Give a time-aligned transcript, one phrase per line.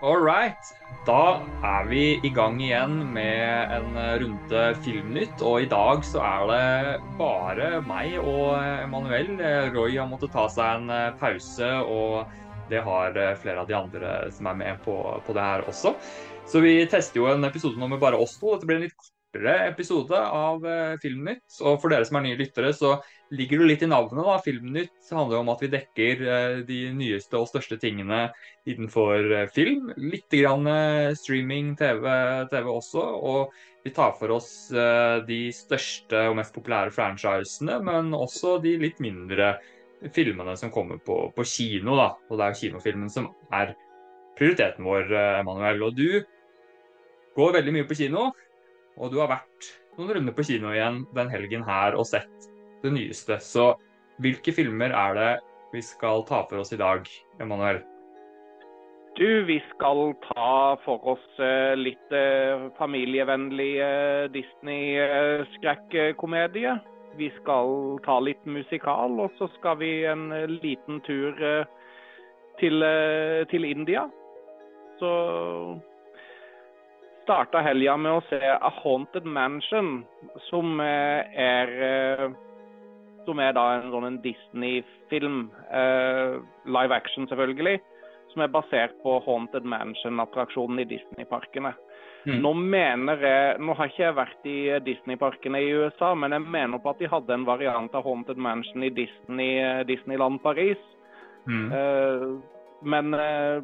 [0.00, 0.56] All right.
[1.04, 5.42] Da er vi i gang igjen med en runde Filmnytt.
[5.44, 9.34] Og i dag så er det bare meg og Emanuel.
[9.74, 12.32] Roy har måttet ta seg en pause, og
[12.72, 14.96] det har flere av de andre som er med på,
[15.26, 15.92] på det her også.
[16.48, 18.54] Så vi tester jo en episode nå med bare oss to.
[18.54, 20.64] Dette blir en litt kortere episode av
[21.02, 21.44] Filmnytt.
[21.62, 22.98] Og for dere som er nye lyttere, så
[23.30, 24.24] ligger det litt i navnet.
[24.24, 24.38] da.
[24.42, 28.30] Filmnytt handler om at vi dekker eh, de nyeste og største tingene
[28.66, 29.92] innenfor eh, film.
[29.96, 32.06] Litt grann eh, streaming, TV,
[32.50, 33.00] TV også.
[33.00, 33.52] Og
[33.84, 34.68] vi tar for oss
[35.24, 39.54] de største og mest populære franchisene, men også de litt mindre
[40.12, 41.94] filmene som kommer på, på kino.
[41.96, 42.10] da.
[42.28, 43.72] Og det er jo kinofilmen som er
[44.36, 45.80] prioriteten vår, Emanuel.
[45.86, 46.20] Og du
[47.38, 48.28] går veldig mye på kino,
[49.00, 49.62] og du har vært
[49.96, 52.36] noen runder på kino igjen den helgen her og sett
[52.84, 53.34] det nyeste.
[53.42, 53.64] Så
[54.20, 55.32] hvilke filmer er det
[55.72, 57.00] vi skal ta for oss i dag,
[57.40, 57.78] Emanuel?
[59.18, 63.74] Du, vi skal ta for oss uh, litt uh, familievennlig
[64.36, 66.72] Disney-skrekkomedie.
[67.18, 70.30] Vi skal ta litt musikal, og så skal vi en
[70.62, 71.34] liten tur
[72.60, 72.84] til,
[73.50, 74.10] til India.
[75.00, 75.10] Så
[77.30, 80.00] starta helga med å se A Haunted Mansion,
[80.50, 82.32] som er
[83.24, 87.78] som er da en sånn Disney-film, eh, live action selvfølgelig,
[88.32, 91.72] som er basert på Haunted Mansion-attraksjonen i Disney-parkene.
[92.26, 92.40] Mm.
[92.42, 96.82] Nå mener jeg, nå har ikke jeg vært i Disney-parkene i USA, men jeg mener
[96.82, 100.80] på at de hadde en variant av Haunted Mansion i Disney, Disneyland Paris.
[101.46, 101.68] Mm.
[101.72, 102.26] Eh,
[102.82, 103.62] men eh,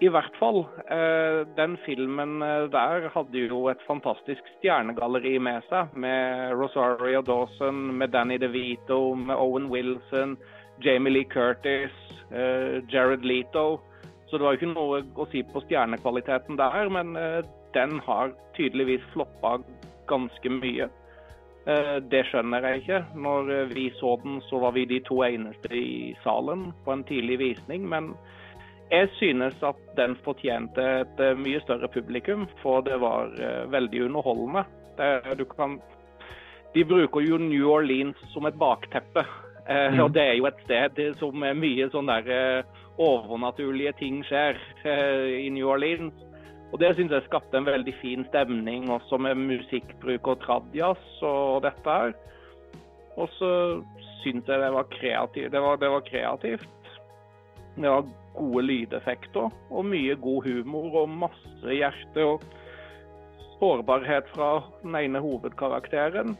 [0.00, 0.62] i hvert fall.
[0.88, 5.92] Eh, den filmen eh, der hadde jo et fantastisk stjernegalleri med seg.
[5.92, 10.38] Med Rosario Dawson, med Danny DeVito, med Owen Wilson,
[10.84, 11.92] Jamie Lee Curtis,
[12.32, 13.80] eh, Jared Leto.
[14.30, 17.16] Så det var jo ikke noe å si på stjernekvaliteten der, men
[17.74, 19.56] den har tydeligvis floppa
[20.06, 20.86] ganske mye.
[22.14, 23.00] Det skjønner jeg ikke.
[23.18, 27.40] Når vi så den, så var vi de to eneste i salen på en tidlig
[27.42, 27.88] visning.
[27.90, 28.12] men
[28.90, 34.04] jeg synes at den fortjente et eh, mye større publikum, for det var uh, veldig
[34.08, 34.64] underholdende.
[34.98, 35.78] Det, kan,
[36.74, 39.24] de bruker jo New Orleans som et bakteppe.
[39.68, 40.00] Uh, mm.
[40.04, 42.64] Og det er jo et sted som er mye sånn der
[43.00, 46.26] overnaturlige ting skjer i New Orleans.
[46.70, 51.62] Og det syns jeg skapte en veldig fin stemning, også med musikkbruk og tradjazz og
[51.64, 52.12] dette her.
[53.18, 53.52] Og så
[54.22, 55.52] syns jeg det var kreativt.
[55.52, 56.68] Det var, det var kreativt.
[57.76, 58.04] Det var
[58.36, 62.44] gode lydeffekter og mye god humor og masse hjerte og
[63.60, 64.52] sårbarhet fra
[64.82, 66.36] den ene hovedkarakteren.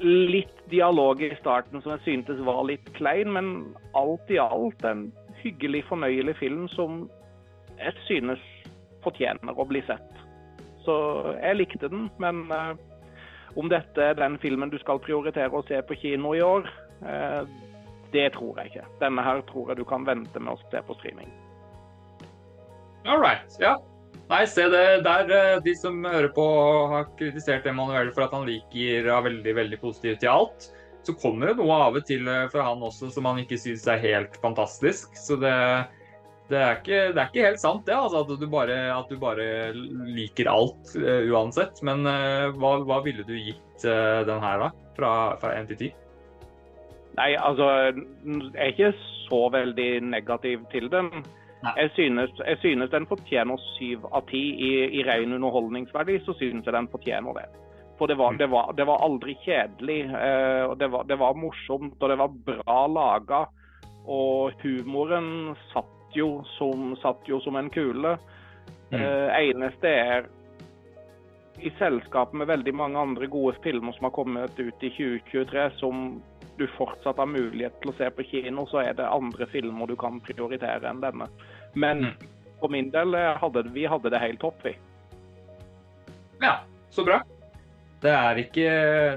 [0.00, 3.50] Litt dialog i starten som jeg syntes var litt klein, men
[3.98, 5.08] alt i alt en
[5.42, 7.02] hyggelig, fornøyelig film som
[7.80, 8.44] jeg synes
[9.04, 10.22] fortjener å bli sett.
[10.84, 10.94] Så
[11.40, 12.76] jeg likte den, men uh,
[13.58, 16.68] om dette er den filmen du skal prioritere å se på kino i år,
[17.04, 17.42] uh,
[18.12, 18.88] det tror jeg ikke.
[19.02, 21.30] Denne her tror jeg du kan vente med å se på streaming.
[23.08, 23.56] All right.
[23.62, 23.78] Ja.
[24.30, 25.30] Nei, se det der.
[25.34, 26.44] Eh, de som hører på
[26.92, 30.68] har kritisert Emanuel for at han liker er veldig, veldig positivt til alt.
[31.06, 33.88] Så kommer det noe av og til eh, fra han også som han ikke syns
[33.90, 35.16] er helt fantastisk.
[35.18, 35.54] Så det,
[36.52, 37.96] det, er, ikke, det er ikke, helt sant, det.
[37.96, 39.48] Altså, at, du bare, at, du bare,
[40.14, 41.82] liker alt uh, uansett.
[41.86, 44.70] Men hva, hva, ville du gitt den her, da?
[44.94, 45.12] Fra,
[45.56, 46.09] 1 til 10?
[47.18, 48.92] Nei, altså Jeg er ikke
[49.28, 51.10] så veldig negativ til den.
[51.76, 54.40] Jeg synes, jeg synes, den fortjener syv av ti.
[54.68, 57.48] I, I ren underholdningsverdi så synes jeg den fortjener det.
[57.98, 60.00] For det var, det var, det var aldri kjedelig.
[60.08, 63.44] Eh, det var, det var, morsomt, og det var bra laga.
[64.08, 68.16] Og humoren satt jo som, satt jo som en kule.
[68.90, 69.02] Mm.
[69.02, 70.30] Eh, eneste er
[71.60, 76.22] i selskap med veldig mange andre gode filmer som har kommet ut i 2023, som
[76.60, 79.96] du fortsatt har mulighet til å se på kino, så er det andre filmer du
[79.98, 81.28] kan prioritere enn denne.
[81.72, 82.30] Men mm.
[82.60, 84.76] for min del eh, hadde vi hadde det helt topp, vi.
[86.40, 86.60] Ja,
[86.92, 87.22] så bra.
[88.00, 88.68] Det er, ikke,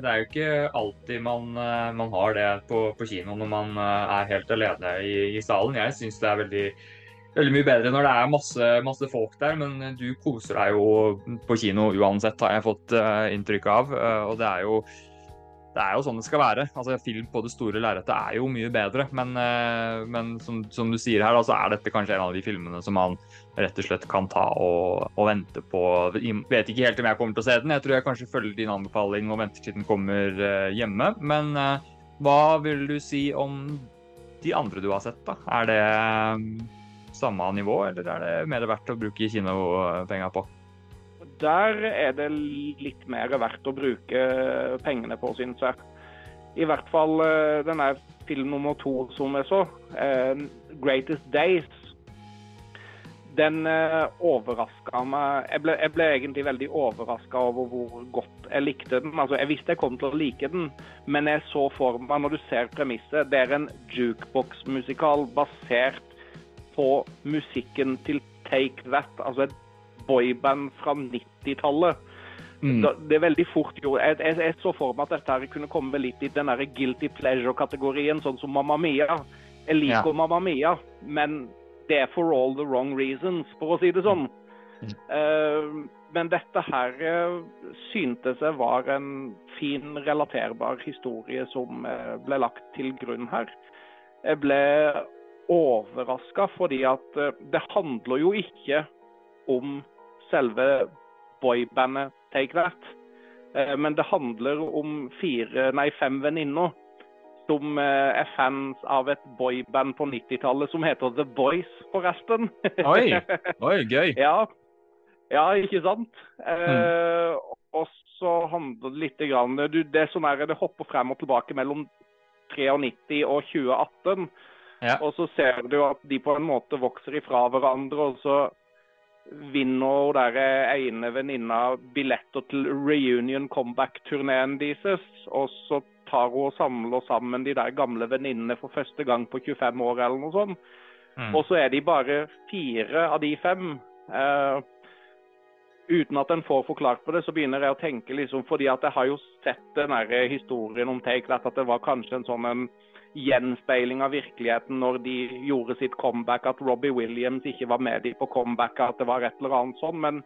[0.04, 3.78] det er jo ikke alltid man, eh, man har det på, på, kino når man
[3.80, 5.80] eh, er helt alene i, i salen.
[5.80, 6.66] Jeg syns det er veldig,
[7.38, 11.40] veldig, mye bedre når det er masse, masse, folk der, men du koser deg jo
[11.48, 12.96] på kino uansett, har jeg fått
[13.36, 13.98] inntrykk av.
[14.32, 14.84] Og det er jo
[15.74, 16.68] det er jo sånn det skal være.
[16.78, 19.08] Altså, film på det store lerretet er jo mye bedre.
[19.16, 22.34] Men, eh, men som, som, du sier her, så så er dette kanskje en av
[22.34, 23.18] de filmene som man
[23.58, 25.82] rett og slett kan ta og, og, vente på.
[26.18, 27.74] Jeg vet ikke helt om jeg kommer til å se den.
[27.76, 31.12] Jeg tror jeg kanskje følger din anbefaling og venter til den kommer uh, hjemme.
[31.22, 31.92] Men uh,
[32.26, 33.78] hva vil du si om
[34.44, 35.38] de andre du har sett, da?
[35.60, 35.84] Er det
[37.14, 40.48] samme nivå, eller er det mer verdt å bruke kinopenger på?
[41.44, 44.24] Der er det litt mer verdt å bruke
[44.86, 45.76] pengene på, synes jeg.
[46.56, 47.18] I hvert fall
[47.66, 47.94] denne
[48.30, 49.64] film nummer to som jeg så,
[50.80, 51.84] 'Greatest Days',
[53.38, 58.66] den uh, overraska meg jeg ble, jeg ble, egentlig veldig overraska over hvor godt jeg
[58.68, 59.16] likte den.
[59.20, 60.70] Altså, Jeg visste jeg kom til å like den,
[61.06, 66.04] men jeg så for meg, når du ser premisset, det er en jukebox-musikal basert
[66.76, 66.90] på
[67.26, 69.56] musikken til Take That, altså et
[70.08, 72.10] boyband fra 90-tallet.
[72.64, 72.86] Mm.
[73.10, 74.00] Det er veldig fort gjort.
[74.00, 77.10] Jeg, jeg, jeg, så for meg at dette her kunne komme litt i den guilty
[77.18, 79.18] pleasure-kategorien, sånn som Mamma Mia.
[79.68, 80.16] Jeg liker ja.
[80.16, 81.44] Mamma Mia, men
[81.90, 84.30] det er for all the wrong reasons, for å si det sånn.
[84.84, 84.96] Mm.
[85.12, 85.84] Uh,
[86.16, 87.38] men dette her uh,
[87.92, 93.52] syntes jeg var en fin, relaterbar historie som uh, ble lagt til grunn her.
[94.24, 94.64] Jeg ble
[95.52, 97.18] overraska fordi at
[97.52, 98.86] det handler jo ikke
[99.52, 99.82] om
[100.32, 100.68] selve
[101.44, 102.92] boybandet Take That.
[103.78, 106.72] Men det handler om fire, nei, fem venninner
[107.48, 112.50] som eh, er fans av et boyband på 90-tallet som heter The Boys, forresten.
[112.86, 113.20] Oi,
[113.68, 114.14] Oi gøy.
[114.18, 114.46] ja.
[115.34, 116.24] ja, ikke sant?
[116.40, 116.56] Mm.
[116.56, 117.36] Eh,
[117.74, 121.56] og så handler det litt grann, du, Det er sånn det hopper frem og tilbake
[121.58, 121.88] mellom
[122.54, 124.28] 93 og 2018.
[124.84, 124.98] Ja.
[125.00, 128.12] Og så ser du at de på en måte vokser ifra hverandre.
[128.12, 128.38] og så
[129.54, 130.38] vinner der
[130.76, 135.04] ene venninna billetter til reunion comeback-turneen deres.
[135.28, 139.42] Og så tar hun og samler sammen de der gamle venninnene for første gang på
[139.46, 140.70] 25 år eller noe sånt.
[141.18, 141.36] Mm.
[141.36, 143.76] Og så er de bare fire av de fem.
[144.10, 144.60] Uh,
[145.94, 148.84] uten at en får forklart på det, så begynner jeg å tenke liksom, fordi at
[148.84, 152.28] jeg har jo sett den der historien om Take That, at det var kanskje en
[152.28, 152.68] sånn en
[153.14, 155.18] gjenspeiling av virkeligheten når de
[155.48, 159.26] gjorde sitt comeback, at Robbie Williams ikke var med de på comebacket, at det var
[159.26, 160.02] et eller annet sånn.
[160.02, 160.24] Men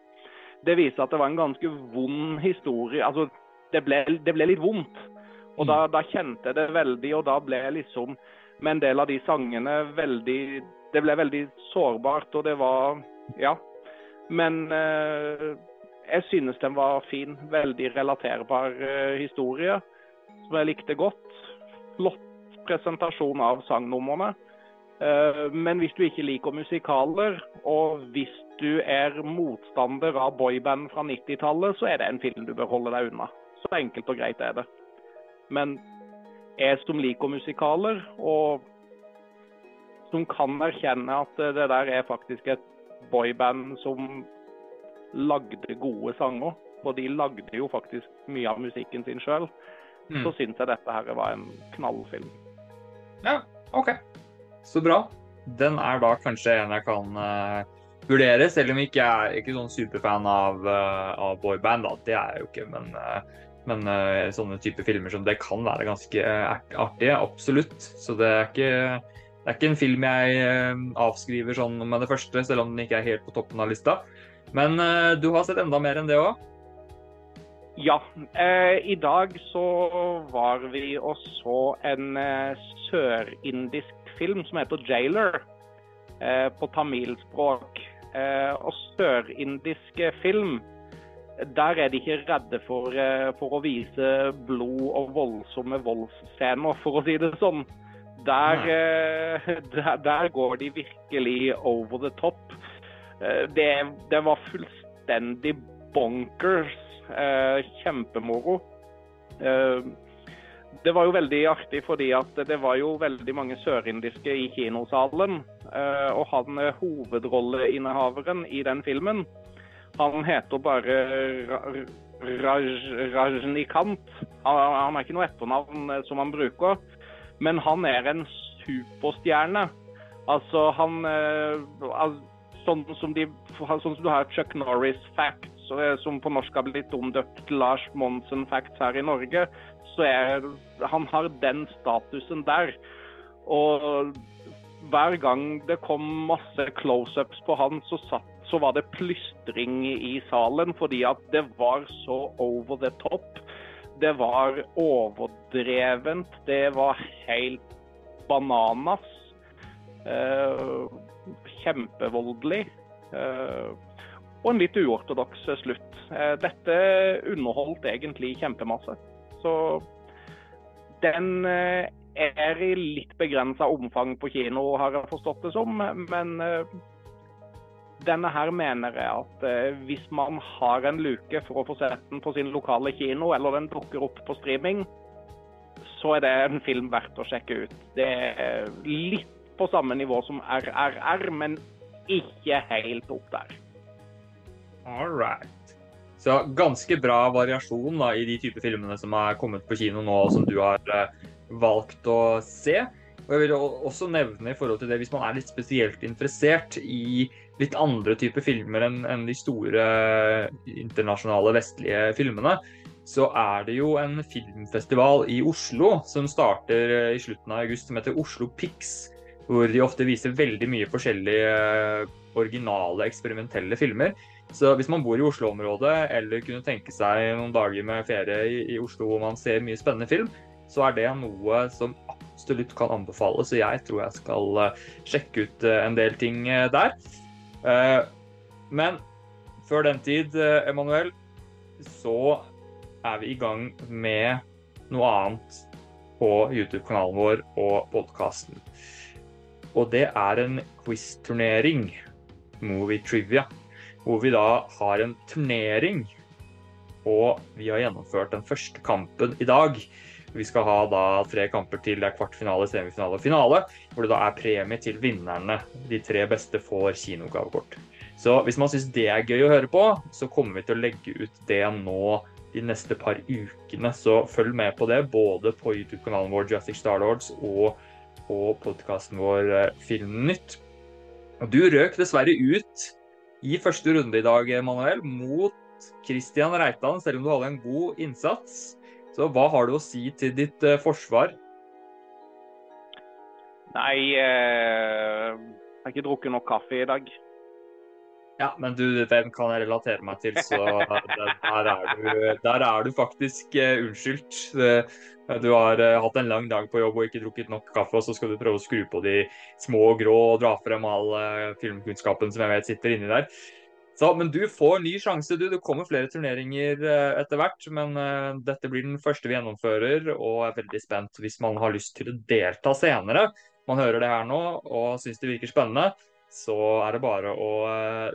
[0.66, 3.04] det viser at det var en ganske vond historie.
[3.04, 3.28] Altså,
[3.76, 5.04] det ble, det ble litt vondt.
[5.58, 5.94] Og da, mm.
[5.94, 8.18] da, kjente jeg det veldig, og da ble jeg liksom
[8.64, 10.42] med en del av de sangene veldig
[10.94, 11.42] Det ble veldig
[11.74, 13.02] sårbart, og det var
[13.38, 13.58] Ja.
[14.30, 15.56] Men eh,
[16.12, 17.38] jeg synes den var fin.
[17.52, 19.80] Veldig relaterbar eh, historie,
[20.48, 21.40] som jeg likte godt.
[21.98, 22.24] Flott
[22.68, 24.34] presentasjon av sangnumrene.
[25.00, 31.06] Eh, men hvis du ikke liker musikaler, og hvis du er motstander av boyband fra
[31.06, 33.30] 90-tallet, så er det en film du bør holde deg unna.
[33.64, 34.66] Så enkelt og greit er det.
[35.54, 35.78] Men
[36.58, 38.66] jeg som liker musikaler, og
[40.12, 42.64] som kan erkjenne at det der er faktisk et
[43.12, 44.26] boyband som
[45.14, 49.48] lagde gode sanger, for de lagde jo faktisk mye av musikken sin sjøl,
[50.12, 50.22] mm.
[50.24, 52.30] så syns jeg dette her var en knallfilm.
[53.26, 53.40] Ja,
[53.76, 53.96] OK.
[54.68, 55.06] Så bra.
[55.58, 57.64] Den er da kanskje en jeg kan uh,
[58.10, 61.88] vurdere, selv om jeg ikke er ikke sånn superfan av, uh, av boyband.
[61.88, 61.96] Da.
[62.06, 63.20] Det er jeg jo ikke, men uh,
[63.68, 67.76] men uh, sånne type filmer som det kan være ganske uh, artige, absolutt.
[67.78, 68.70] Så det er ikke,
[69.48, 72.84] det er ikke en film jeg uh, avskriver sånn med det første, selv om den
[72.84, 74.02] ikke er helt på toppen av lista.
[74.56, 74.80] Men
[75.20, 76.38] du har sett enda mer enn det òg?
[77.84, 77.98] Ja.
[78.80, 79.64] I dag så
[80.32, 82.16] var vi og så en
[82.86, 85.42] sørindisk film som heter 'Jailer',
[86.60, 87.84] på tamilspråk.
[88.64, 90.62] og sørindisk film
[91.56, 94.08] der er de ikke redde for, eh, for, å vise
[94.48, 97.64] blod og voldsomme voldsscener, for å si det sånn.
[98.28, 102.54] Der, eh, der, der går de virkelig over the top.
[103.22, 103.70] Eh, det,
[104.12, 105.56] det var fullstendig
[105.94, 106.84] bonkers.
[107.80, 108.58] Kjempemoro.
[110.84, 115.38] Det var jo veldig artig fordi at det var jo veldig mange sørindiske i kinosalen.
[116.12, 119.24] Og han hovedrolleinnehaveren i den filmen
[119.98, 120.98] han heter bare
[122.22, 122.64] Raj,
[123.14, 124.00] Rajnikant.
[124.44, 126.80] Han, han er ikke noe etternavn eh, som han bruker,
[127.44, 128.26] men han er en
[128.64, 129.68] superstjerne.
[130.28, 132.18] Altså, han eh,
[132.68, 133.24] Sånn som, de,
[133.56, 137.62] sånn som du har Chuck Norris Facts, eh, som på norsk har blitt omdøpt til
[137.62, 139.46] Lars Monsen Facts her i Norge,
[139.94, 140.50] så er
[140.84, 142.74] han har den statusen der.
[143.48, 144.12] Og
[144.92, 150.18] hver gang det kom masse close-ups på han, så satt så var det plystring i
[150.30, 153.40] salen fordi at det var så over the top.
[154.00, 156.28] Det var overdrevent.
[156.46, 157.76] Det var helt
[158.28, 159.06] bananas.
[160.08, 160.88] Uh,
[161.64, 162.68] kjempevoldelig.
[163.12, 163.74] Uh,
[164.44, 166.02] og en litt uortodoks slutt.
[166.12, 166.78] Uh, dette
[167.32, 168.96] underholdt egentlig kjempemasse.
[169.42, 169.54] Så
[171.04, 175.78] den er i litt begrensa omfang på kino, har jeg forstått det som.
[176.10, 176.32] Men
[178.06, 182.04] denne her mener jeg at uh, hvis man har en luke for å få sett
[182.12, 184.84] den på sin lokale kino, eller den dukker opp på streaming,
[185.98, 187.74] så er det en film verdt å sjekke ut.
[187.98, 191.58] Det er litt på samme nivå som RRR, men
[192.12, 193.56] ikke helt opp der.
[194.88, 195.74] All right.
[196.22, 200.22] Så ganske bra variasjon da, i de typer filmene som er kommet på kino nå,
[200.28, 201.28] og som du har uh,
[201.62, 202.80] valgt å se.
[203.28, 206.78] Og jeg vil også nevne i forhold til det, Hvis man er litt spesielt interessert
[206.80, 207.28] i
[207.62, 209.88] litt andre typer filmer enn en de store
[210.70, 212.58] internasjonale vestlige filmene,
[213.08, 217.88] så er det jo en filmfestival i Oslo som starter eh, i slutten av august,
[217.88, 219.14] som heter Oslo Pix.
[219.48, 224.12] Hvor de ofte viser veldig mye forskjellige eh, originale, eksperimentelle filmer.
[224.52, 228.76] Så hvis man bor i Oslo-området, eller kunne tenke seg noen dager med ferie i,
[228.80, 230.28] Oslo hvor man ser mye spennende film,
[230.68, 233.54] så er det noe som absolutt kan anbefales.
[233.54, 234.62] Så jeg tror jeg skal
[235.08, 236.44] sjekke ut en del ting
[236.76, 236.92] der.
[238.72, 239.00] Men
[239.68, 240.36] før den tid,
[240.68, 241.12] Emanuel,
[242.00, 242.40] så
[243.06, 244.40] er vi i gang med
[244.94, 245.60] noe annet
[246.18, 248.60] på YouTube-kanalen vår og podkasten.
[249.78, 251.92] Og det er en quiz-turnering,
[252.66, 253.46] Movie Trivia,
[254.06, 256.06] hvor vi da har en turnering.
[257.08, 259.78] Og vi har gjennomført den første kampen i dag.
[260.36, 262.02] Vi skal ha da tre kamper til.
[262.02, 263.62] Det er kvartfinale, semifinale og finale.
[263.94, 265.60] Hvor det da er premie til vinnerne.
[265.90, 267.78] De tre beste får kinogavekort.
[268.18, 270.84] Så hvis man syns det er gøy å høre på, så kommer vi til å
[270.88, 272.18] legge ut det nå
[272.56, 273.92] de neste par ukene.
[273.94, 277.78] Så følg med på det, både på YouTube-kanalen vår Jurassic Starlords og
[278.28, 280.58] på podkasten vår eh, Filmnytt.
[281.54, 282.88] Du røk dessverre ut
[283.46, 285.54] i første runde i dag, Manuel, mot
[286.06, 288.77] Christian Reitan, selv om du hadde en god innsats.
[289.18, 291.32] Så hva har du å si til ditt uh, forsvar?
[293.74, 297.10] Nei, uh, jeg har ikke drukket nok kaffe i dag.
[298.38, 302.10] Ja, men du, den kan jeg relatere meg til, så der er du,
[302.44, 304.38] der er du faktisk unnskyldt.
[305.42, 308.14] Du har hatt en lang dag på jobb og ikke drukket nok kaffe, og så
[308.14, 309.24] skal du prøve å skru på de
[309.66, 311.10] små og grå og dra frem all
[311.64, 313.26] filmkunnskapen som jeg vet sitter inni der.
[313.98, 315.48] Så, men du får ny sjanse, du.
[315.50, 317.70] Det kommer flere turneringer uh, etter hvert.
[317.74, 317.98] Men
[318.46, 322.12] dette blir den første vi gjennomfører, og er veldig spent hvis man har lyst til
[322.12, 323.32] å delta senere.
[323.68, 325.90] Man hører det her nå og syns det virker spennende
[326.38, 327.52] så er det bare å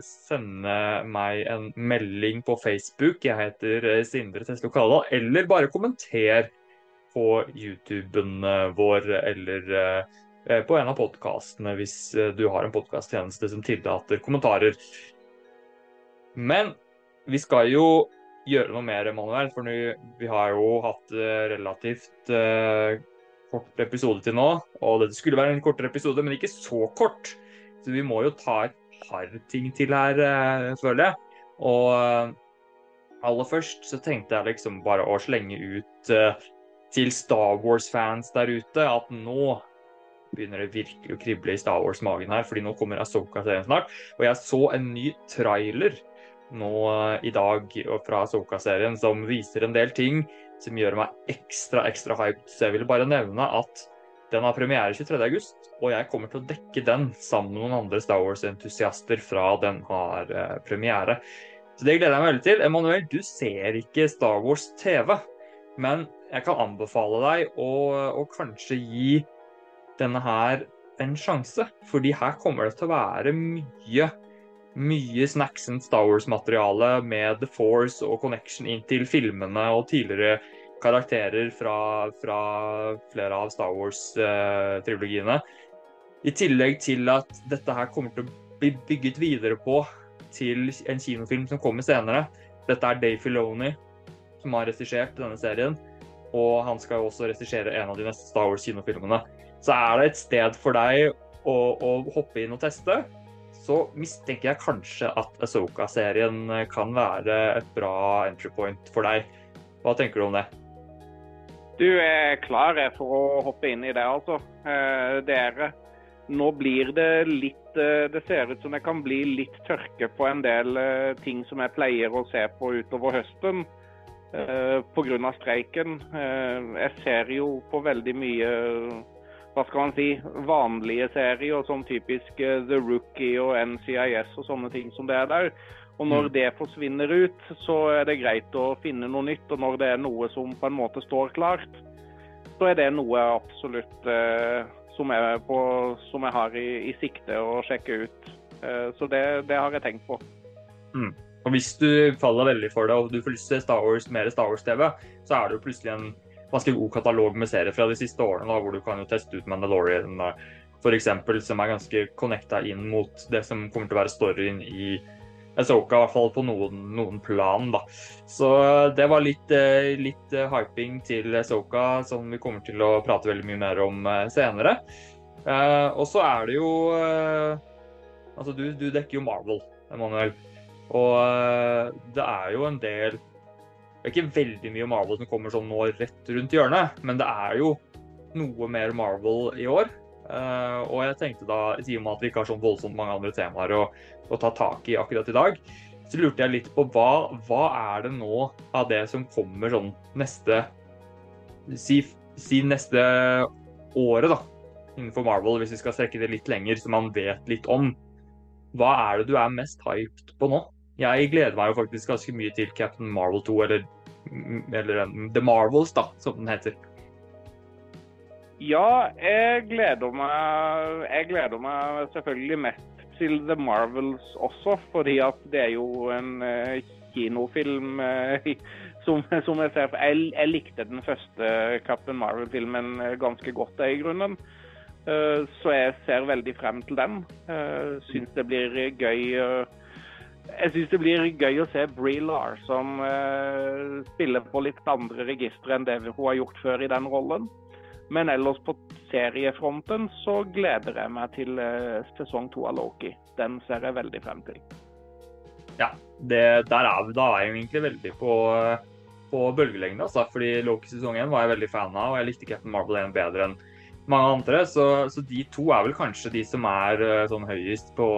[0.05, 0.75] sende
[1.09, 3.25] meg en melding på Facebook.
[3.25, 5.07] Jeg heter Sindre Teslo Kalldal.
[5.17, 6.51] Eller bare kommenter
[7.15, 9.73] på YouTuben eh, vår eller
[10.49, 14.77] eh, på en av podkastene hvis eh, du har en podkasttjeneste som tillater kommentarer.
[16.35, 16.75] Men
[17.31, 17.87] vi skal jo
[18.49, 19.51] gjøre noe mer, Emanuel.
[19.55, 21.17] For vi har jo hatt
[21.53, 22.99] relativt uh,
[23.53, 24.49] kort episode til nå.
[24.83, 27.35] Og dette skulle være en kortere episode, men ikke så kort.
[27.83, 31.43] Så vi må jo ta et par ting til her, uh, føler jeg.
[31.63, 32.33] Og uh,
[33.23, 36.11] aller først så tenkte jeg liksom bare å slenge ut
[36.93, 39.55] til Star Wars-fans der ute at nå
[40.33, 43.93] begynner det virkelig å krible i Star Wars-magen her, fordi nå kommer Asoka-serien snart.
[44.19, 45.99] Og jeg så en ny trailer
[46.53, 46.73] nå
[47.25, 47.73] i dag
[48.07, 50.23] fra Soka-serien som viser en del ting
[50.63, 52.45] som gjør meg ekstra, ekstra hyped.
[52.51, 53.87] Så jeg ville bare nevne at
[54.33, 58.01] den har premiere 23.8, og jeg kommer til å dekke den sammen med noen andre
[58.01, 61.19] Star Wars-entusiaster fra den har eh, premiere.
[61.77, 62.65] Så det gleder jeg meg veldig til.
[62.65, 65.13] Emanuel, du ser ikke Star Wars TV,
[65.83, 67.71] men jeg kan anbefale deg å,
[68.23, 69.13] å, kanskje gi
[70.01, 70.65] denne her
[71.03, 71.67] en sjanse.
[71.91, 74.09] Fordi her kommer det til å være mye,
[74.75, 80.41] mye snacks and Star Wars-materiale med The Force og connection inn til filmene og tidligere
[80.83, 82.39] karakterer fra, fra
[83.13, 85.39] flere av Star Wars-trilogiene.
[86.23, 89.83] I tillegg til at dette her kommer til å bli bygget videre på
[90.33, 92.27] til en kinofilm som kommer senere.
[92.69, 93.73] Dette er Dave Filoni
[94.43, 95.77] som har regissert denne serien
[96.33, 99.21] og han skal jo også regissere en av de neste Star Wars-kinofilmene.
[99.63, 101.13] Så er det et sted for deg
[101.49, 103.03] å, å, hoppe inn og teste,
[103.63, 109.29] så mistenker jeg kanskje at Asoka-serien kan være et bra entry point for deg.
[109.83, 110.47] Hva tenker du om det?
[111.79, 114.39] Du er klar for å hoppe inn i det, altså.
[114.67, 115.73] Eh, dere.
[116.33, 120.29] Nå blir det litt eh, Det ser ut som det kan bli litt tørke på
[120.29, 123.65] en del eh, ting som jeg pleier å se på utover høsten.
[124.33, 125.33] Eh, pga.
[125.41, 125.99] streiken.
[126.15, 128.53] Eh, jeg ser jo på veldig mye
[129.53, 130.09] hva skal man si,
[130.49, 135.31] vanlige serier, som typisk eh, The Rookie og NCIS og sånne ting som det er
[135.31, 135.51] der.
[136.01, 136.33] Og når mm.
[136.35, 139.45] det forsvinner ut, så er det greit å finne noe nytt.
[139.53, 141.83] Og når det er noe som på en måte står klart,
[142.59, 144.63] så er det noe absolutt eh,
[144.97, 145.59] som, jeg på,
[146.09, 148.33] som, jeg har i, i, sikte å sjekke ut.
[148.63, 150.19] Eh, så det, det, har jeg tenkt på.
[150.97, 151.13] Mm.
[151.43, 154.31] Og Hvis du faller veldig for det og du får lyst til Star Wars, mer
[154.31, 154.89] Star Wars-TV,
[155.27, 156.13] så er det jo plutselig en
[156.53, 159.41] ganske god katalog med serier fra de siste årene, da, hvor du kan jo teste
[159.41, 160.21] ut Mandalorian
[160.83, 161.09] f.eks.,
[161.47, 164.97] som er ganske connecta inn mot det som kommer til å være storyen i
[165.61, 167.69] Asoka, i hvert fall på noen, noen, plan.
[167.75, 167.83] da.
[168.29, 168.49] Så
[168.97, 173.29] det var litt, eh, litt eh, hyping til Asoka, som vi kommer til å prate
[173.29, 174.79] veldig mye mer om eh, senere.
[175.45, 176.71] og så er det jo
[178.33, 179.59] Altså, du, du dekker jo Marvel,
[179.93, 180.31] Emanuel.
[180.89, 183.19] Og det er jo en del
[184.03, 187.27] Det er ikke veldig mye Marvel som kommer sånn nå rett rundt hjørnet, men det
[187.31, 187.77] er jo
[188.35, 189.93] noe mer Marvel i år.
[190.27, 193.83] Uh, og jeg tenkte da, at vi ikke har sånn voldsomt mange andre temaer å,
[194.27, 195.59] å, ta tak i akkurat i dag,
[196.11, 197.63] så lurte jeg litt på hva, hva
[197.95, 200.65] er det nå av det som kommer sånn neste
[201.79, 202.01] Si,
[202.43, 202.99] si neste
[203.95, 204.41] året, da,
[204.97, 207.93] innenfor Marvel, hvis vi skal strekke det litt lenger, så man vet litt om.
[208.75, 210.59] Hva er det du er mest hyped på nå?
[211.03, 213.85] Jeg gleder meg jo faktisk ganske mye til Captain Marvel 2, eller,
[214.71, 215.05] eller
[215.35, 216.77] The Marvels, da, som den heter.
[218.63, 225.41] Ja, jeg gleder meg Jeg gleder meg selvfølgelig mest til The Marvels også, fordi at
[225.51, 226.79] det er jo en uh,
[227.15, 228.47] kinofilm uh,
[229.05, 231.51] som, som, jeg ser jeg, jeg, likte den første
[231.87, 234.37] Captain Marvel-filmen eh, ganske godt, i grunnen.
[235.03, 237.17] Så jeg ser veldig frem til den.
[238.07, 239.33] Syns det blir gøy
[240.51, 245.77] jeg syns det blir gøy å se Bree Larson uh, spille på litt andre registre
[245.77, 247.49] enn det hun har gjort før i den rollen.
[248.13, 248.75] Men ellers på
[249.11, 253.15] seriefronten så gleder jeg meg til uh, sesong to av Loki.
[253.39, 254.61] Den ser jeg veldig frem til.
[255.79, 258.35] Ja, det, der er vi da egentlig veldig på,
[259.33, 260.05] på bølgelengde.
[260.05, 263.01] Altså, fordi Loki sesong én var jeg veldig fan av, og jeg likte Captain Marvel
[263.07, 263.61] 1 bedre enn
[264.11, 264.65] mange andre.
[264.67, 268.09] Så, så, de to er vel kanskje de som er uh, sånn høyest på,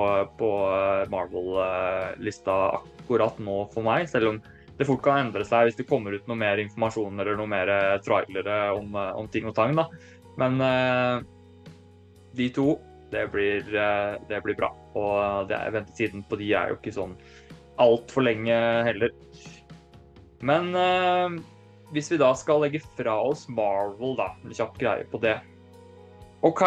[0.41, 4.09] på uh, Marvel-lista akkurat nå for meg.
[4.13, 4.43] Selv om
[4.79, 7.71] det fort kan endre seg hvis det kommer ut noe mer informasjon eller noe mer
[7.71, 9.77] eh, trailere om, eh, om ting og tang.
[9.79, 9.87] da.
[10.41, 11.23] Men uh,
[12.35, 12.73] de to,
[13.13, 14.73] det blir, uh, det blir bra.
[14.99, 17.15] Og det er, ventetiden på de er jo ikke sånn
[17.79, 18.57] altfor lenge
[18.89, 19.15] heller.
[20.43, 21.39] Men uh,
[21.95, 25.39] hvis vi da skal legge fra oss Marvel, da, en kjapp greie på det.
[26.45, 26.63] OK.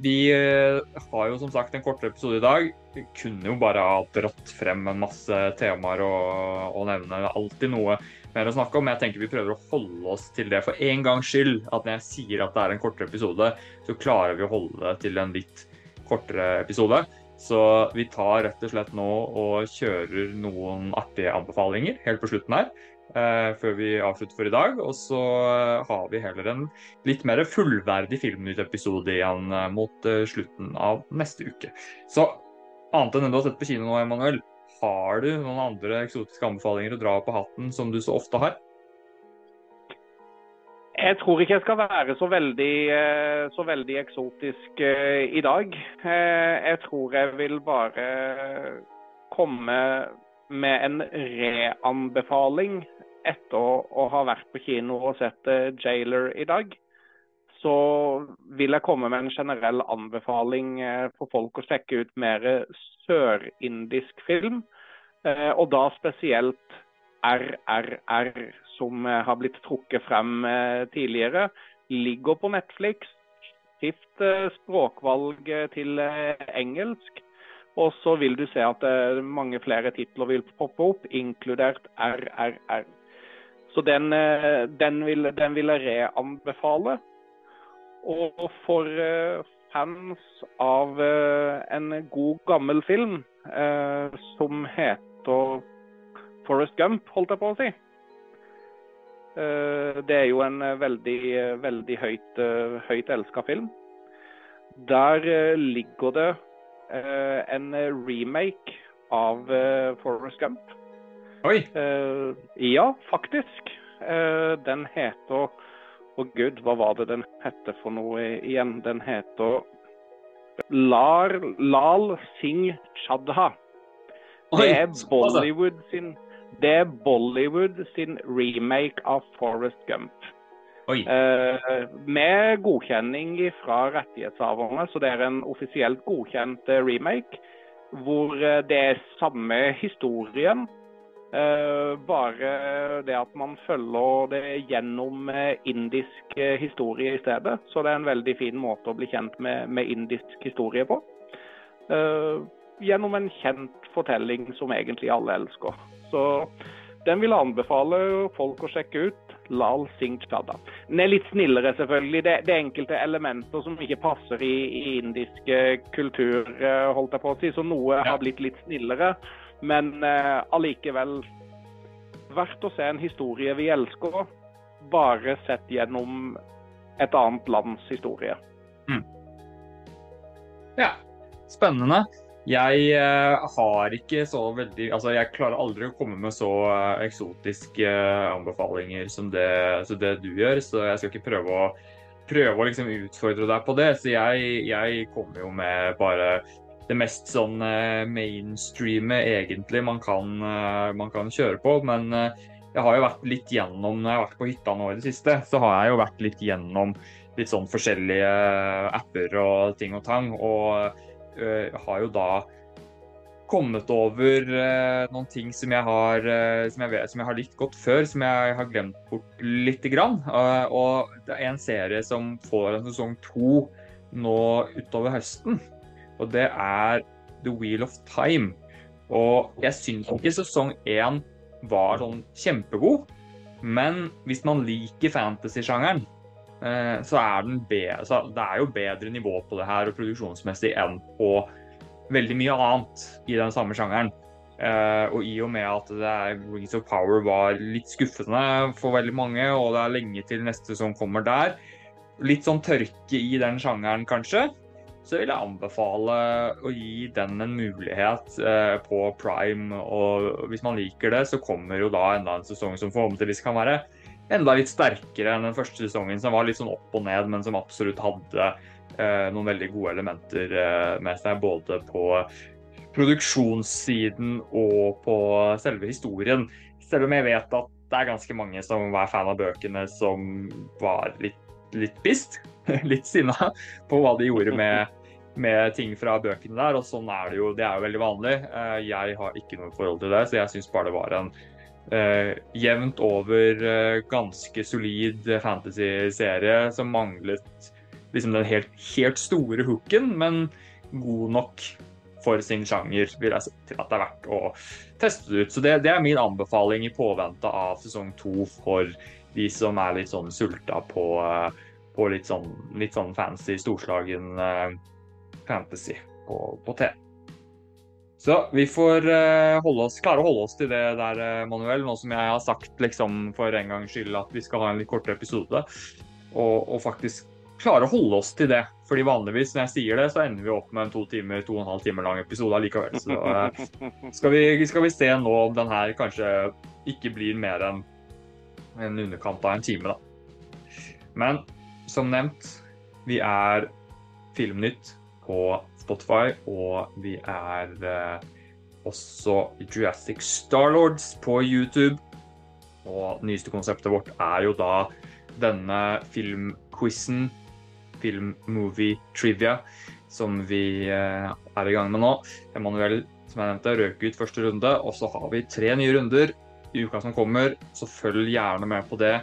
[0.00, 3.98] vi har jo som sagt en kortere episode i dag vi kunne jo bare ha
[4.14, 7.96] dratt frem en masse temaer og, og nevne alltid noe
[8.34, 8.86] mer å snakke om.
[8.86, 11.62] Men jeg tenker vi prøver å holde oss til det for en gangs skyld.
[11.70, 13.52] At når jeg sier at det er en kortere episode,
[13.86, 15.66] så klarer vi å holde det til en litt
[16.10, 17.04] kortere episode.
[17.40, 17.60] Så
[17.96, 22.72] vi tar rett og slett nå og kjører noen artige anbefalinger helt på slutten her.
[23.10, 24.76] Uh, før vi avslutter for i dag.
[24.78, 26.68] Og så uh, har vi heller en
[27.08, 31.72] litt mer fullverdig Filmnytt-episode igjen uh, mot slutten av neste uke.
[32.10, 32.28] Så
[32.90, 34.40] Annet enn den du har sett på kino nå, Emanuel,
[34.80, 38.56] har du noen andre eksotiske anbefalinger å dra på hatten som du så ofte har?
[41.00, 45.76] Jeg tror ikke jeg skal være så veldig, eh, så veldig eksotisk eh, i dag.
[46.02, 48.08] Eh, jeg tror jeg vil bare
[49.32, 49.78] komme
[50.50, 52.82] med en reanbefaling
[53.28, 53.58] etter
[53.90, 55.46] å ha vært på kino og sett
[55.80, 56.76] 'Jailer' i dag
[57.60, 57.76] så
[58.56, 62.46] vil jeg komme med en generell anbefaling eh, for folk å sjekke ut mer
[63.06, 64.62] sørindisk film.
[65.28, 66.78] Eh, og da spesielt
[67.26, 68.44] RRR,
[68.78, 70.46] som eh, har blitt trukket frem
[70.94, 71.50] tidligere.
[71.92, 73.08] Ligger på Netflix.
[73.80, 74.24] Skift
[74.60, 77.20] språkvalg til engelsk.
[77.80, 78.82] Og så vil du se at
[79.24, 82.84] mange flere titler vil poppe opp, inkludert RRR.
[83.70, 84.10] Så den,
[84.80, 86.98] den, vil, den vil jeg reanbefale.
[88.08, 90.20] Og for eh, fans
[90.60, 95.60] av eh, en god, gammel film eh, som heter
[96.46, 97.70] Forest Gump, holdt jeg på å si.
[99.30, 101.20] Det er jo en veldig,
[101.62, 102.38] veldig høyt,
[102.88, 103.68] høyt elska film.
[104.90, 105.22] Der
[105.56, 106.26] ligger det
[107.54, 107.70] en
[108.08, 108.74] remake
[109.14, 109.46] av
[110.02, 110.74] Forest Gump.
[111.44, 111.60] Oi!
[112.56, 113.70] Ja, faktisk.
[114.66, 115.48] Den heter
[116.16, 118.78] å gud, hva var det den hette for noe igjen?
[118.84, 119.60] Den heter
[120.68, 123.50] Lar, Lal Singh Chadha.
[124.52, 126.16] Det er Bollywood sin
[126.60, 130.12] det er Bollywood sin remake av Forest Gump.
[130.90, 137.38] Eh, med godkjenning fra rettighetshaverne, så det er en offisielt godkjent eh, remake.
[137.90, 138.34] Hvor
[138.68, 140.68] det er samme historien,
[141.32, 147.58] bare det at man følger det gjennom eh, indisk eh, historie i stedet.
[147.70, 151.02] Så det er en veldig fin måte å bli kjent med, med indisk historie på.
[152.80, 155.74] gjennom en kjent fortelling som egentlig alle elsker.
[156.10, 156.20] Så
[157.04, 157.98] den vil jeg anbefale
[158.36, 159.34] folk å sjekke ut.
[159.50, 160.54] Lal Singh Chadda.
[160.86, 162.22] Den er litt snillere, selvfølgelig.
[162.22, 165.50] Det, det er enkelte elementer som ikke passer i, i indisk
[165.96, 166.46] kultur,
[166.94, 167.50] holdt jeg på å si.
[167.56, 169.16] Så noe har blitt litt snillere.
[169.60, 171.20] Men eh, allikevel
[172.34, 174.24] verdt å se en historie vi elsker,
[174.92, 176.38] bare sett gjennom
[177.00, 178.36] et annet lands historie.
[178.88, 179.04] Mm.
[180.78, 180.94] Ja,
[181.50, 182.04] spennende.
[182.48, 187.02] Jeg uh, har ikke så veldig Altså, jeg klarer aldri å komme med så uh,
[187.04, 189.44] eksotiske uh, anbefalinger som det,
[190.00, 191.66] det, du gjør, så jeg skal ikke prøve å,
[192.30, 193.90] prøve å liksom utfordre deg på det.
[194.00, 196.30] Så jeg, jeg kommer jo med bare
[196.88, 201.78] det mest sånn uh, mainstreame egentlig man kan, uh, man kan, kjøre på.
[201.86, 204.90] Men uh, jeg har jo vært litt gjennom når jeg har vært på hytta nå
[204.90, 206.94] i det siste, så har jeg jo vært litt gjennom
[207.38, 208.30] litt sånn forskjellige
[208.98, 210.32] apper og ting og tang.
[210.34, 210.98] Og
[211.86, 212.42] har jo da
[213.48, 214.44] kommet over
[215.14, 216.26] noen ting som jeg, har,
[216.74, 219.90] som, jeg vet, som jeg har likt godt før, som jeg har glemt bort lite
[219.94, 220.18] grann.
[220.74, 223.64] og det er en serie som får en sesong to
[224.10, 224.40] nå
[224.76, 225.62] utover høsten.
[226.20, 227.04] Og det er
[227.44, 228.52] The Wheel of Time.
[229.10, 231.20] Og jeg syns ikke sesong én
[231.70, 233.10] var sånn kjempegod.
[233.60, 236.04] Men hvis man liker fantasy-sjangeren,
[236.64, 239.98] eh, så er den bedre, så det er jo bedre nivå på det her og
[239.98, 241.34] produksjonsmessig enn på
[242.14, 244.12] veldig mye annet i den samme sjangeren.
[244.60, 248.92] Uh, og i og med at det er, Rings of Power var litt skuffende for
[248.92, 251.54] veldig mange, og det er lenge til neste sesong kommer der.
[252.20, 254.50] Litt sånn tørke i den sjangeren, kanskje
[255.06, 256.16] så vil jeg anbefale
[256.62, 259.74] å gi den en mulighet eh, på prime.
[259.80, 263.56] Og hvis man liker det, så kommer jo da enda en sesong som forhåpentligvis kan
[263.58, 263.80] være
[264.30, 267.42] enda litt sterkere enn den første sesongen, som var litt sånn opp og ned, men
[267.42, 271.40] som absolutt hadde eh, noen veldig gode elementer eh, med seg.
[271.42, 272.06] Både på
[272.94, 275.18] produksjonssiden og på
[275.62, 276.46] selve historien.
[276.82, 280.46] Selv om jeg vet at det er ganske mange som var fan av bøkene, som
[280.82, 281.38] var litt,
[281.74, 282.38] litt pissed,
[282.90, 283.52] litt sinna
[283.90, 284.96] på hva de gjorde med
[285.40, 287.52] med ting fra bøkene der, og sånn er det jo.
[287.56, 288.32] Det er jo veldig vanlig.
[288.50, 291.30] Eh, jeg har ikke noe forhold til det, så jeg syns bare det var en
[291.94, 297.70] uh, jevnt over uh, ganske solid fantasy-serie som manglet
[298.12, 300.42] liksom den helt, helt store hooken, men
[300.90, 301.64] god nok
[302.24, 304.40] for sin sjanger, vil jeg si, til at det er verdt å
[305.00, 305.54] teste det ut.
[305.54, 308.90] Så det, det er min anbefaling i påvente av sesong to for
[309.36, 311.04] de som er litt sånn sulta på,
[312.00, 312.48] på litt, sånn,
[312.80, 314.40] litt sånn fancy, storslagen
[315.44, 316.96] fantasy på, på TV.
[318.20, 321.80] Så vi får uh, oss, klare å holde oss til det der, uh, Manuel.
[321.86, 324.80] Nå som jeg har sagt liksom, for en gangs skyld at vi skal ha en
[324.80, 325.62] litt kortere episode.
[326.34, 328.60] Og, og, faktisk klare å holde oss til det.
[328.90, 331.56] Fordi vanligvis når jeg sier det, så ender vi opp med en to timer, to
[331.56, 333.00] og en halv time lang episode allikevel.
[333.00, 333.16] Så
[334.18, 336.28] skal, vi, skal, vi, se nå om den her kanskje
[336.92, 337.80] ikke blir mer enn
[338.80, 339.96] en underkant av en time, da.
[341.16, 341.40] Men
[341.90, 342.46] som nevnt,
[343.08, 343.68] vi er
[344.36, 344.94] Filmnytt
[345.26, 348.28] på Spotify, og vi er eh,
[348.88, 351.98] også Jurassic Starlords på YouTube.
[352.88, 354.86] Og nyeste konseptet vårt er jo da
[355.40, 357.28] denne filmquizen,
[358.00, 359.58] film-movie trivia,
[360.10, 362.14] som vi eh, er i gang med nå.
[362.56, 366.32] Emanuel, som jeg nevnte, røk ut første runde, og så har vi tre nye runder
[366.70, 369.18] i uka som kommer, så følg gjerne med på det.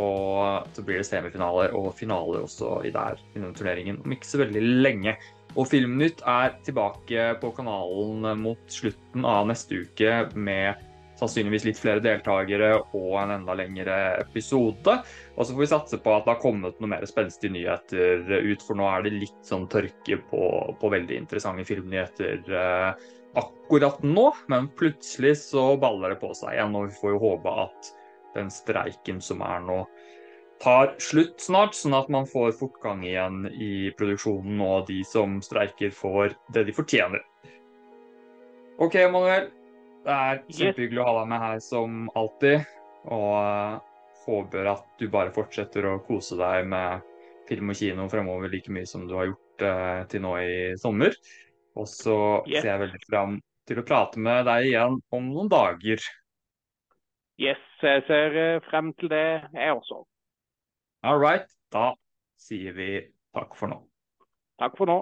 [0.00, 4.30] Og så blir det semifinaler og finaler også i der i denne turneringen om ikke
[4.30, 5.16] så veldig lenge.
[5.54, 10.82] Og Filmnytt er tilbake på kanalen mot slutten av neste uke med
[11.18, 14.96] sannsynligvis litt flere deltakere og en enda lengre episode.
[15.36, 18.64] Og så får vi satse på at det har kommet noe mer spenstige nyheter ut,
[18.64, 20.44] for nå er det litt sånn tørke på,
[20.80, 23.04] på veldig interessante filmnyheter eh,
[23.38, 24.30] akkurat nå.
[24.50, 27.94] Men plutselig så baller det på seg igjen, og vi får jo håpe at
[28.34, 29.80] den streiken som er nå,
[30.62, 35.92] tar slutt snart, sånn at man får fortgang igjen i produksjonen, og de som streiker,
[35.94, 37.24] får det de fortjener.
[38.82, 39.50] OK, Manuel.
[40.04, 42.64] Det er kjempehyggelig å ha deg med her som alltid.
[43.14, 43.78] Og uh,
[44.24, 47.04] håper at du bare fortsetter å kose deg med
[47.48, 51.16] film og kino fremover like mye som du har gjort uh, til nå i sommer.
[51.78, 52.18] Og så
[52.48, 52.62] yes.
[52.62, 56.04] ser jeg veldig fram til å prate med deg igjen om noen dager.
[57.40, 60.04] Yes, jeg ser eh, frem til det, jeg også.
[61.04, 61.48] All right.
[61.72, 61.92] Da
[62.40, 62.88] sier vi
[63.34, 63.80] takk for nå.
[64.62, 64.98] Takk for nå.